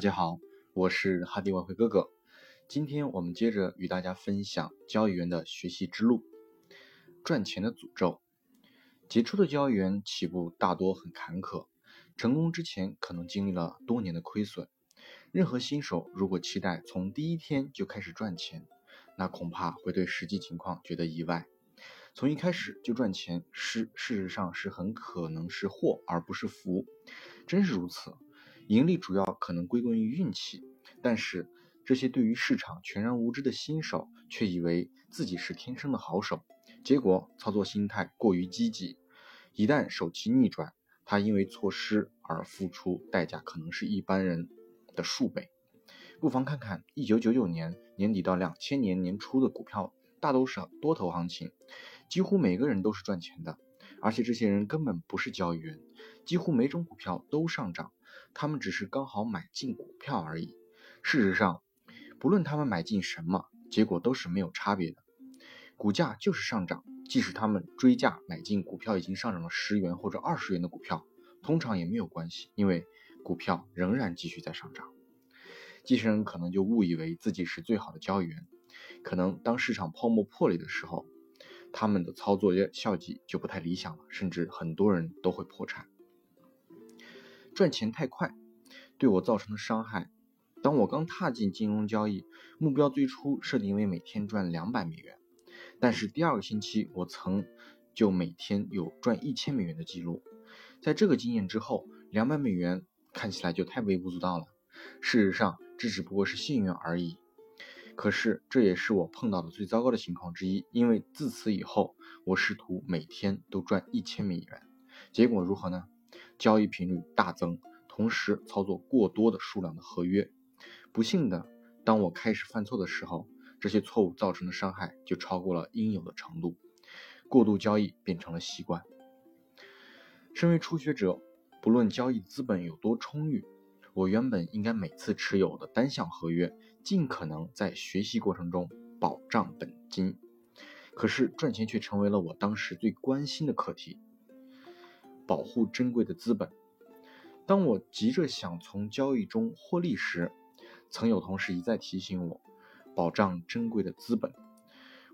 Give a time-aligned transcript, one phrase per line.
[0.00, 0.40] 大家好，
[0.72, 2.08] 我是哈迪外汇哥哥。
[2.70, 6.22] 今天我们接着与大家分享交易员的学习之路。
[7.22, 8.22] 赚钱的诅咒。
[9.10, 11.66] 杰出的交易员起步大多很坎坷，
[12.16, 14.70] 成功之前可能经历了多年的亏损。
[15.32, 18.66] 任何新手如果期待从第一天就开始赚钱，
[19.18, 21.44] 那恐怕会对实际情况觉得意外。
[22.14, 26.86] 从一开始就赚钱，是事实上是很可能是祸而不是福。
[27.46, 28.14] 真是如此。
[28.70, 30.62] 盈利主要可能归功于运气，
[31.02, 31.50] 但是
[31.84, 36.44] 这些对于市场全然无知的新手却以为自己是天生的好手，
[36.84, 38.96] 结果操作心态过于积极，
[39.54, 40.72] 一旦手气逆转，
[41.04, 44.48] 他因为错失而付出代价可能是一般人
[44.94, 45.48] 的数倍。
[46.20, 51.50] 不妨看看一九九九年年底到两千年年初的股票，大都是多头行情，
[52.08, 53.58] 几乎每个人都是赚钱的，
[54.00, 55.80] 而且这些人根本不是交易员，
[56.24, 57.90] 几乎每种股票都上涨。
[58.34, 60.56] 他们只是刚好买进股票而已。
[61.02, 61.62] 事实上，
[62.18, 65.02] 不论他们买进什么，结果都是没有差别的。
[65.76, 71.06] 股价就是上涨，即使他们追价买进股票已经上涨了十元或者二十元的股票，
[71.42, 72.84] 通常也没有关系，因为
[73.24, 74.92] 股票仍然继续在上涨。
[75.84, 78.46] 这些人可能就误以为自己是最好的交易员，
[79.02, 81.06] 可能当市场泡沫破裂的时候，
[81.72, 85.88] 他们的操作效绩就不太理想了，甚至很多人都会破产。
[87.54, 88.34] 赚钱太快，
[88.98, 90.10] 对我造成的伤害。
[90.62, 92.26] 当我刚踏进金融交易，
[92.58, 95.16] 目标最初设定为每天赚两百美元，
[95.80, 97.46] 但是第二个星期我曾
[97.94, 100.22] 就每天有赚一千美元的记录。
[100.82, 104.44] 在这个经验之后，两百美元看起来就太微不足道了。
[105.00, 107.16] 事实上，这只不过是幸运而已。
[107.96, 114.62] 可是这也是我碰到的最糟糕的情况之一，因为自此以后，我试图每天都赚一千美元，
[115.12, 115.84] 结果如何呢？
[116.40, 120.30] 交易频率大增，同时操作过多的数量的合约。
[120.90, 121.46] 不幸的，
[121.84, 123.28] 当我开始犯错的时候，
[123.60, 126.56] 这些错误造成的伤害就超过了应有的程度，
[127.28, 128.82] 过度交易变成了习惯。
[130.34, 131.20] 身为初学者，
[131.60, 133.44] 不论交易资本有多充裕，
[133.92, 140.18] 我原本应该每次持有的单向合约，尽可能在学习过程中保障本金。
[140.94, 144.00] 可是赚钱却成为了我当时最关心的课题。
[145.30, 146.50] 保护珍贵的资本。
[147.46, 150.32] 当我急着想从交易中获利时，
[150.90, 152.40] 曾有同事一再提醒我
[152.96, 154.34] 保障珍贵的资本。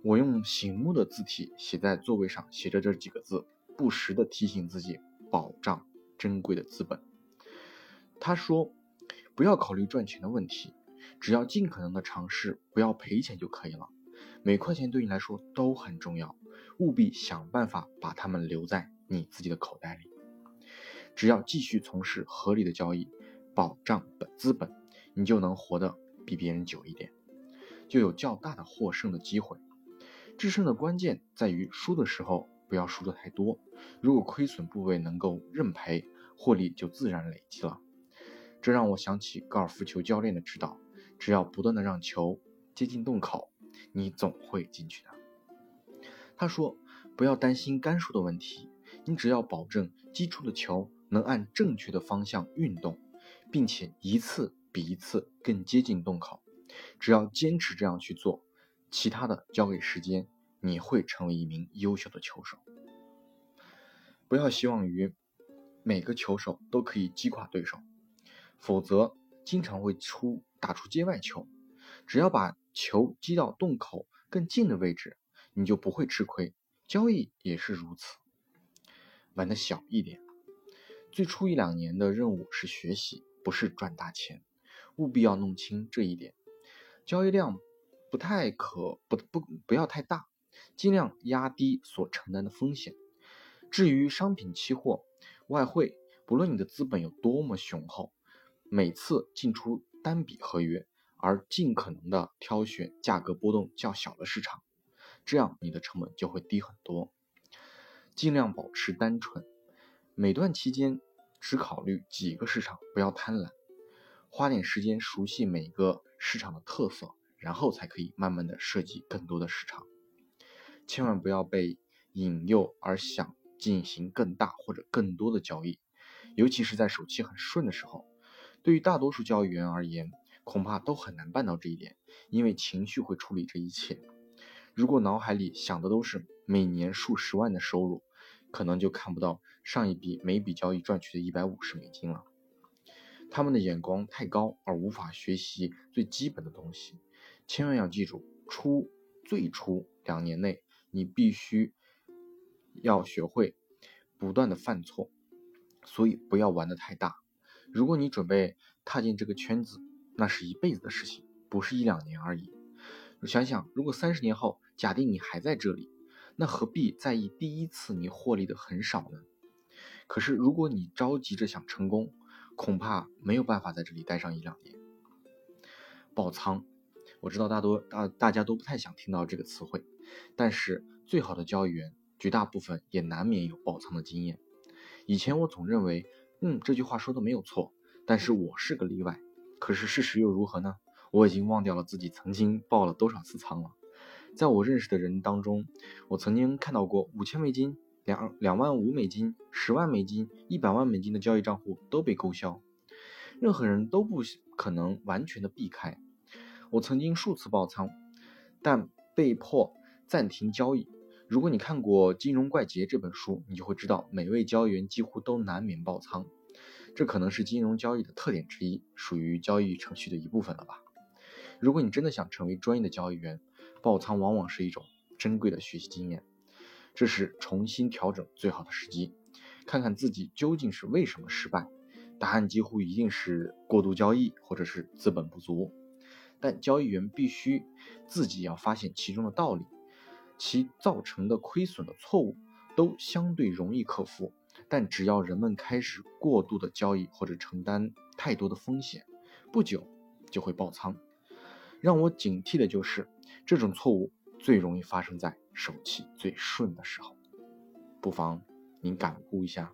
[0.03, 3.45] 我用醒目的字体写在座位上，写着这几个字，
[3.77, 5.01] 不时地提醒自己
[5.31, 7.03] 保障珍贵的资本。
[8.19, 8.73] 他说
[9.37, 10.73] ：“不要考虑赚钱的问题，
[11.21, 13.91] 只要尽可能的尝试不要赔钱就可以了。
[14.43, 16.35] 每块钱对你来说都很重要，
[16.79, 20.11] 务必想办法把它们留在。”你自己的口袋里，
[21.15, 23.09] 只要继续从事合理的交易，
[23.55, 24.73] 保障本资本，
[25.15, 27.13] 你就能活得比别人久一点，
[27.89, 29.59] 就有较大的获胜的机会。
[30.37, 33.59] 制胜的关键在于输的时候不要输得太多，
[34.01, 37.81] 如果亏损部位能够认赔，获利就自然累积了。
[38.61, 40.79] 这让我想起高尔夫球教练的指导：
[41.19, 42.41] 只要不断的让球
[42.75, 43.51] 接近洞口，
[43.93, 45.11] 你总会进去的。
[46.37, 46.77] 他说
[47.17, 48.69] ：“不要担心杆数的问题。”
[49.09, 52.99] 你只要保证击出的球能按正确的方向运动，
[53.53, 56.43] 并且一次比一次更接近洞口，
[56.99, 58.43] 只要坚持这样去做，
[58.91, 60.27] 其他的交给时间，
[60.61, 62.59] 你会成为一名优秀的球手。
[64.27, 65.15] 不要希望于
[65.85, 67.79] 每个球手都可以击垮对手，
[68.59, 71.47] 否则经常会出打出界外球。
[72.09, 75.17] 只要把球击到洞口更近的位置，
[75.53, 76.53] 你就不会吃亏。
[76.89, 78.17] 交易也是如此。
[79.37, 80.23] 玩的小一点，
[81.13, 84.43] 最初一两年的任务是学习，不是赚大钱，
[84.97, 86.35] 务必要弄清这一点。
[87.05, 87.61] 交易量
[88.11, 90.27] 不太可不不不要太大，
[90.75, 92.95] 尽量压低所承担的风险。
[93.71, 95.05] 至于商品期货、
[95.49, 95.95] 外汇，
[96.25, 98.15] 不论你的资本有多么雄厚，
[98.71, 100.87] 每次进出单笔合约，
[101.19, 104.63] 而尽可能的挑选价格波动较小的市场，
[105.27, 107.13] 这样你的成本就会低很多。
[108.17, 109.45] 尽量保持单纯，
[110.15, 111.03] 每段期间
[111.39, 113.51] 只考虑几个市场，不要贪婪，
[114.31, 119.87] 花点时间熟悉每个市场的特色，然后才可以慢慢的设计更多的市场。
[120.87, 121.79] 千万不要被
[122.15, 125.79] 引诱而想进行更大或者更多的交易，
[126.37, 128.07] 尤其是在手气很顺的时候。
[128.63, 130.11] 对于大多数交易员而言，
[130.43, 131.99] 恐怕都很难办到这一点，
[132.31, 134.01] 因为情绪会处理这一切。
[134.73, 138.03] 如果脑海里想的都是每年数十万的收入，
[138.57, 142.25] 可能就看不到上一笔每笔交易赚取的一百五十美金了。
[143.31, 146.99] 他们的眼光太高而无法学习最基本的东西。
[147.47, 148.91] 千万要记住，初
[149.27, 151.75] 最初两年内，你必须
[152.81, 153.55] 要学会
[154.17, 155.11] 不断的犯错，
[155.85, 157.17] 所以不要玩的太大。
[157.71, 158.57] 如果你准备
[158.87, 159.83] 踏进这个圈子，
[160.17, 162.51] 那是一辈子的事情，不是一两年而已。
[163.25, 165.91] 想想，如果三十年后，假定你还在这里，
[166.37, 169.19] 那何必在意第一次你获利的很少呢？
[170.07, 172.13] 可是，如果你着急着想成功，
[172.57, 174.77] 恐怕没有办法在这里待上一两年。
[176.15, 176.65] 爆仓。
[177.21, 179.85] 我知道大多大大家都不太想听到这个词汇，
[180.37, 184.39] 但是最好的交易员绝大部分也难免有爆仓的经验。
[185.07, 186.05] 以前我总认为，
[186.43, 187.73] 嗯，这句话说的没有错，
[188.07, 189.19] 但是我是个例外。
[189.59, 190.75] 可是事实又如何呢？
[191.11, 193.71] 我已经忘掉了自己曾经爆了多少次仓了。
[194.37, 195.67] 在我认识的人当中，
[196.09, 202.61] 我曾经看到过五千美金、两两万五美金、十万美金、一百万美金的交易账户都被勾销。
[203.41, 204.23] 任何人都不
[204.55, 205.99] 可能完全的避开。
[206.71, 207.89] 我曾经数次爆仓，
[208.61, 209.73] 但被迫
[210.07, 210.87] 暂停交易。
[211.29, 216.27] 如果你看过《金融怪杰》这本书，你就会知道，每位交易员几乎都难免爆仓，
[216.95, 220.83] 这可能是金融交易的特点之一，属于交易程序的一部分了吧。
[221.59, 223.41] 如果你真的想成为专业的交易员，
[223.87, 224.85] 爆仓往往是一种
[225.17, 226.25] 珍贵的学习经验，
[226.93, 229.15] 这是重新调整最好的时机。
[229.65, 231.69] 看看自己究竟是为什么失败，
[232.19, 235.73] 答案几乎一定是过度交易或者是资本不足。
[236.41, 237.63] 但交易员必须
[238.09, 239.65] 自己要发现其中的道理，
[240.37, 242.37] 其造成的亏损的错误
[242.75, 244.33] 都相对容易克服。
[244.69, 249.07] 但只要人们开始过度的交易或者承担太多的风险，
[249.53, 249.87] 不久
[250.29, 250.97] 就会爆仓。
[251.81, 253.07] 让我警惕的就是
[253.45, 257.17] 这种错误最容易发生在手气最顺的时候。
[258.01, 258.43] 不妨
[258.81, 259.73] 您感悟一下，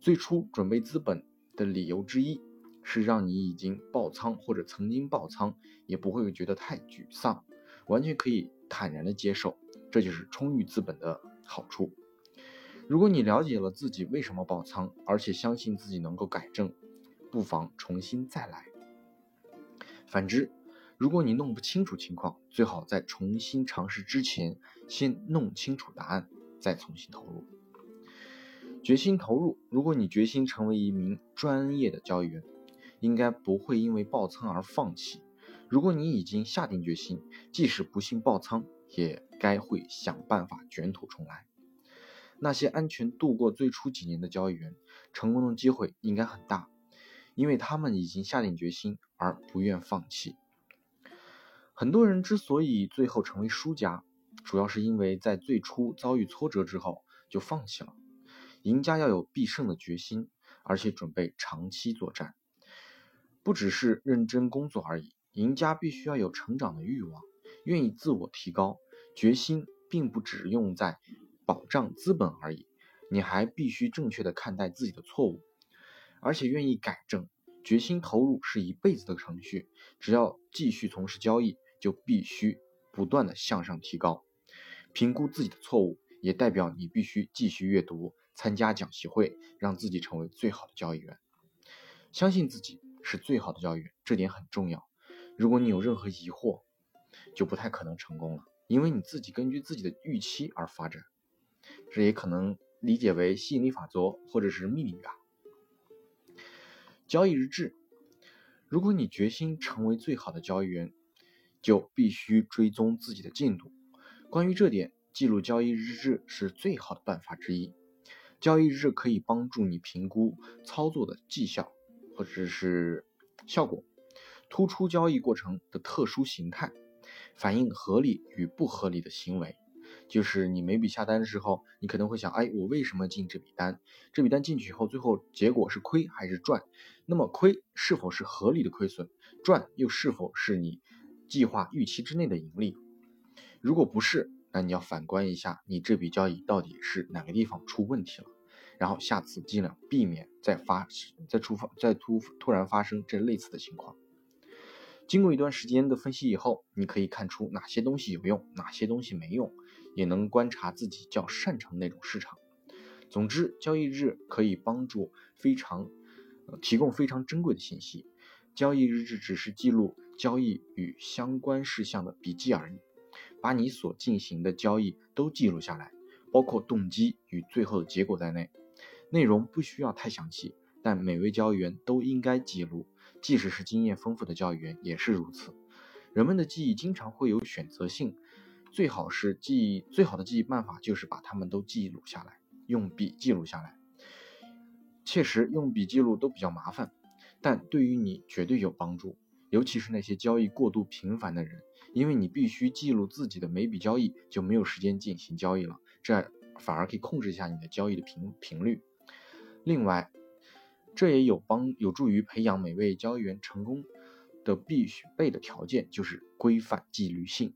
[0.00, 1.24] 最初准备资本
[1.56, 2.40] 的理由之一。
[2.82, 5.54] 是让你已经爆仓或者曾经爆仓
[5.86, 7.44] 也不会觉得太沮丧，
[7.86, 9.56] 完全可以坦然的接受，
[9.92, 11.92] 这就是充裕资本的好处。
[12.88, 16.74] 如果你了解了自己为什么爆仓，而且相信自己能够改正，
[17.30, 18.64] 不妨重新再来。
[20.06, 20.50] 反之，
[21.00, 26.28] 如果你弄不清楚情况，最好在重新尝试之前先弄清楚答案，
[26.60, 27.46] 再重新投入。
[28.82, 32.42] 决心投入，如果你决心成为一名专业的交易员。
[33.00, 35.22] 应该不会因为爆仓而放弃。
[35.70, 41.46] 如果你已经下定决心，即使不幸爆仓，也该会想办法卷土重来。
[42.38, 44.76] 那些安全度过最初几年的交易员，
[45.14, 46.68] 成功的机会应该很大，
[47.34, 50.36] 因为他们已经下定决心而不愿放弃。
[51.80, 54.04] 很多人之所以最后成为输家，
[54.44, 57.94] 主要是因为在最初遭遇挫折之后就放弃了。
[58.60, 60.28] 赢家要有必胜的决心，
[60.62, 62.34] 而且准备长期作战。
[63.42, 67.22] 不只是认真工作而已，赢家必须要有成长的欲望，
[67.64, 68.76] 愿意自我提高。
[69.16, 70.98] 决心并不只用在
[71.46, 72.66] 保障资本而已，
[73.10, 75.40] 你还必须正确的看待自己的错误，
[76.20, 77.26] 而且愿意改正。
[77.62, 79.68] 决心投入是一辈子的程序，
[79.98, 82.60] 只要继续从事交易，就必须
[82.92, 84.24] 不断的向上提高。
[84.92, 91.18] 评估自己的错误，也代表你必须继续阅读、参加讲习会，让自己成为最好的交易员。
[92.12, 92.80] 相信自己。
[93.02, 94.86] 是最好的交易员，这点很重要。
[95.38, 96.62] 如果你有任何疑惑，
[97.34, 101.02] 就不太可能成功了，因为你自己根据自己的预期而发展。
[101.90, 105.12] 这也可能理解为吸引力法则或者是命令吧。
[107.06, 107.74] 交易日志，
[108.68, 110.92] 如果你决心成为最好的交易员，
[111.62, 113.72] 就必须追踪自己的进度。
[114.28, 117.72] 关于这点，记录交易日志是最好的办法之一。
[118.40, 121.72] 交易日志可以帮助你评估操作的绩效。
[122.16, 123.06] 或者是
[123.46, 123.82] 效果，
[124.50, 126.70] 突出交易过程的特殊形态，
[127.34, 129.56] 反映合理与不合理的行为。
[130.06, 133.80] 就是你每笔下单的时候，你可能会想，哎，我为什么进这笔单？
[134.12, 136.62] 这笔单进去以后，最后结果是亏还是赚？
[137.06, 139.08] 那么亏是否是合理的亏损？
[139.42, 140.82] 赚又是否是你
[141.30, 142.76] 计划预期之内的盈利？
[143.60, 148.26] 如果不是，那你要反观一下，你这笔交易到底是哪个地方出问题了？
[148.78, 150.88] 然后下次尽量避免再发、
[151.28, 153.96] 再出发、再突突然发生这类似的情况。
[155.06, 159.54] 经过一段时间的分析以后，你可以看出哪些东西有用，哪些东西没用，
[159.94, 162.38] 也能观察自己较擅长那种市场。
[163.08, 165.88] 总之，交易日可以帮助非常
[166.60, 168.06] 提供非常珍贵的信息。
[168.54, 172.78] 交易日志只是记录交易与相关事项的笔记而已，
[173.40, 175.92] 把你所进行的交易都记录下来，
[176.30, 178.50] 包括动机与最后的结果在内。
[179.10, 182.86] 内容不需要太详细，但每位交易员都应该记录，
[183.22, 185.54] 即使是经验丰富的交易员也是如此。
[186.12, 188.14] 人们的记忆经常会有选择性，
[188.70, 193.74] 最好是记忆最好的记忆办法就是把它们都记录下来，用笔记录下来。
[195.06, 196.92] 确实，用笔记录都比较麻烦，
[197.40, 199.16] 但对于你绝对有帮助，
[199.50, 201.60] 尤其是那些交易过度频繁的人，
[201.92, 208.80] 因为你必须记录自己的每笔交易，就没有时间进行交易了，这反而可以控制一下你的交易的频频率。
[209.64, 210.10] 另外，
[210.94, 213.84] 这也有帮有助于培养每位交易员成功
[214.44, 217.52] 的必须备的条件，就是规范纪律性。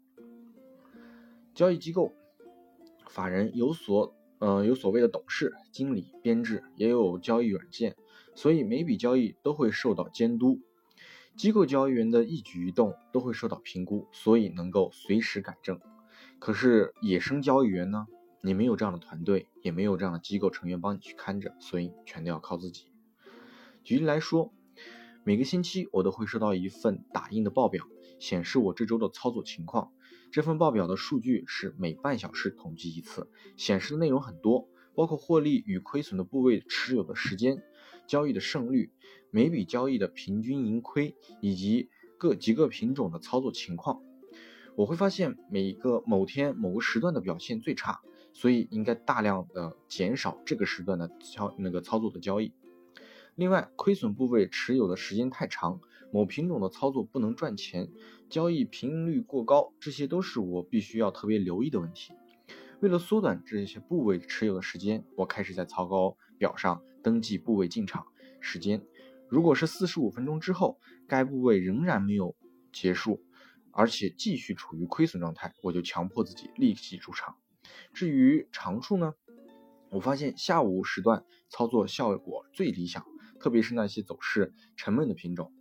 [1.55, 2.13] 交易机构、
[3.09, 7.95] 法人有所呃有所谓的董事、经理、编制，也有交易软件，
[8.35, 10.61] 所以每笔交易都会受到监督。
[11.37, 15.81] 机构交易员的一举一动都会受到评估，所以能够随时改正。
[16.39, 18.07] 可是野生交易员呢？
[18.41, 22.89] 你没有这样的团队，也没有这样的机构成员帮你去看着，所以全都要靠自己。
[23.83, 24.53] 举例来说，
[25.25, 27.87] 每个星期我都会收到一份打印的报表，
[28.19, 29.93] 显示我这周的操作情况。
[30.31, 37.63] 这份报表的数据是每半小时统计一次，显示的内容很多，包括获利与亏损的部位持有的时间、
[38.07, 38.93] 交易的胜率、
[39.31, 44.03] 每笔交易的平均盈亏，以及各几个品种的操作情况。
[44.77, 48.01] 我会发现每个某天某个时段的表现最差。
[48.37, 52.53] 所以应该大量的减少这个时段的操那个操作的交易。
[53.37, 55.81] 另外，亏损部位持有的时间太长，
[56.13, 57.89] 某品种的操作不能赚钱，
[58.29, 62.13] 交易频率过高，这些都是我必须要特别留意的问题。
[62.81, 68.07] 为了缩短这些部位持有的时间，我开始在草稿表上登记部位进场
[68.41, 68.83] 时间。
[69.29, 72.35] 如果是四十五分钟之后，该部位仍然没有
[72.73, 73.23] 结束，
[73.71, 77.37] 而且继续处于亏损状态，我就强迫自己立即出场。
[77.93, 79.15] 至于长处呢，
[79.91, 83.05] 我发现下午时段操作效果最理想，
[83.39, 85.53] 特别是那些走势沉闷的品种，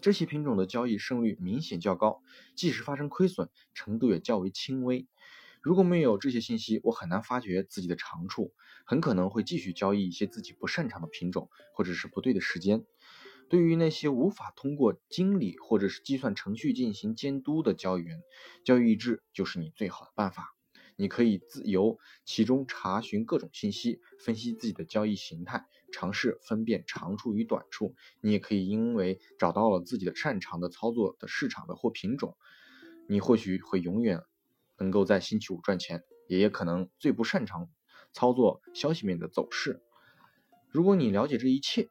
[0.00, 2.22] 这些品种的交易胜率明显较高，
[2.54, 5.06] 即使发生亏损，程度也较为轻微。
[5.66, 8.54] 如果没有这些信息，我很难发掘自己的长处，
[8.84, 12.84] 很可能会继续交易一些自己不擅长的品种，或者是不对的时间。
[13.48, 18.22] 对于那些无法通过经理或者是计算程序进行监督的交易员，
[18.64, 20.54] 交易制就是你最好的办法。
[20.94, 27.96] 你可以自由其中查询各种信息，分析自己的交易形态，尝试分辨长处与短处。
[28.20, 32.36] 你也可以因为找到了自己的擅长的操作的市场的或品种，
[33.08, 34.22] 你或许会永远
[34.78, 37.70] 能够在星期五赚钱，也也可能最不擅长
[38.12, 39.82] 操作消息面的走势。
[40.68, 41.88] 如果你了解这一切，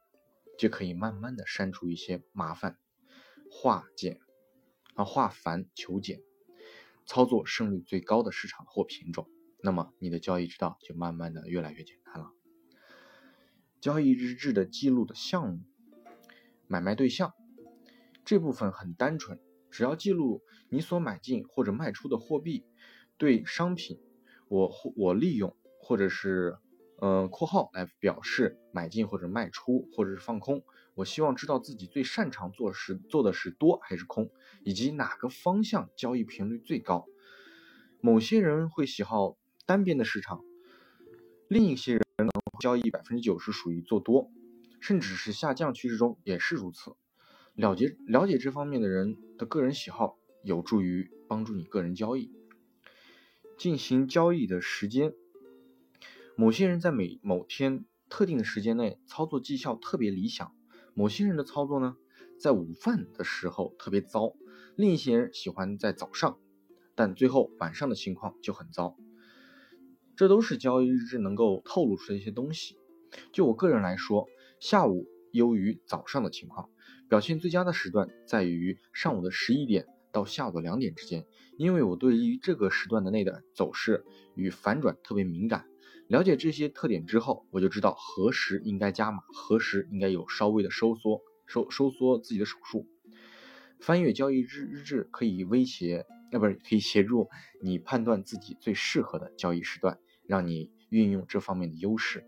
[0.58, 2.78] 就可以慢慢的删除一些麻烦，
[3.50, 4.20] 化简
[4.94, 6.20] 啊化繁求简。
[7.08, 9.28] 操作胜率最高的市场或品种，
[9.62, 12.32] 那么你的交易之道就慢慢的越来越简单了。
[13.80, 15.60] 交易日志的记录的项目，
[16.66, 17.32] 买卖对象
[18.24, 19.38] 这部分很单纯，
[19.76, 22.64] 只要记录你所买进或者卖出的货币，
[23.18, 24.00] 对商品，
[24.48, 26.56] 我或我利用或者是
[26.98, 30.64] 呃括号来表示买进或者卖出或者是放空。
[30.94, 34.30] 我希望知道自己最擅长做是做的是多还是空，
[34.64, 37.04] 以及哪个方向交易频率最高。
[38.00, 40.40] 某些人会喜好单边的市场，
[41.48, 42.30] 另一些人
[42.60, 44.30] 交易百分之九十属于做多，
[44.80, 46.96] 甚至是下降趋势中也是如此。
[47.56, 52.30] 了解了解这方面的人的个人喜好，有助于帮助你个人交易
[53.56, 55.14] 进行交易的时间。
[56.36, 60.52] 某些人在每某天特定的时间内操作绩效特别理想。
[60.92, 61.96] 某些人的操作呢，
[62.38, 64.34] 在午饭的时候特别糟，
[64.76, 66.38] 另一些人喜欢在早上，
[66.94, 68.98] 但最后晚上的情况就很糟。
[70.14, 72.76] 这都是交易日志能够透露出的一些东西。
[73.32, 74.26] 就我个人来说，
[74.60, 76.68] 下午优于早上的情况，
[77.08, 85.66] 表现最佳的时段在于上午的十一点到下午的两点之间，因为我对于这个时段的内的走势与反转特别敏感。
[86.08, 92.86] 了解这些特点之后，我就知道何时应该加码，何时应该有稍微的收缩，收收缩自己的手术。
[93.80, 97.28] 翻阅交易日日志可以威胁，要不是可以协助
[97.60, 102.24] 你判断自己最适合的交易时段，让你运用这方面的优势。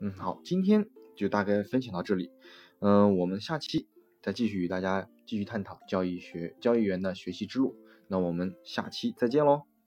[0.00, 2.30] 嗯，好，今天就大概分享到这里。
[2.80, 3.86] 嗯，我们下期
[4.22, 7.74] 再继续与大家继续探讨交易学交易员的学习之路。
[8.06, 9.77] 那我们下期再见喽。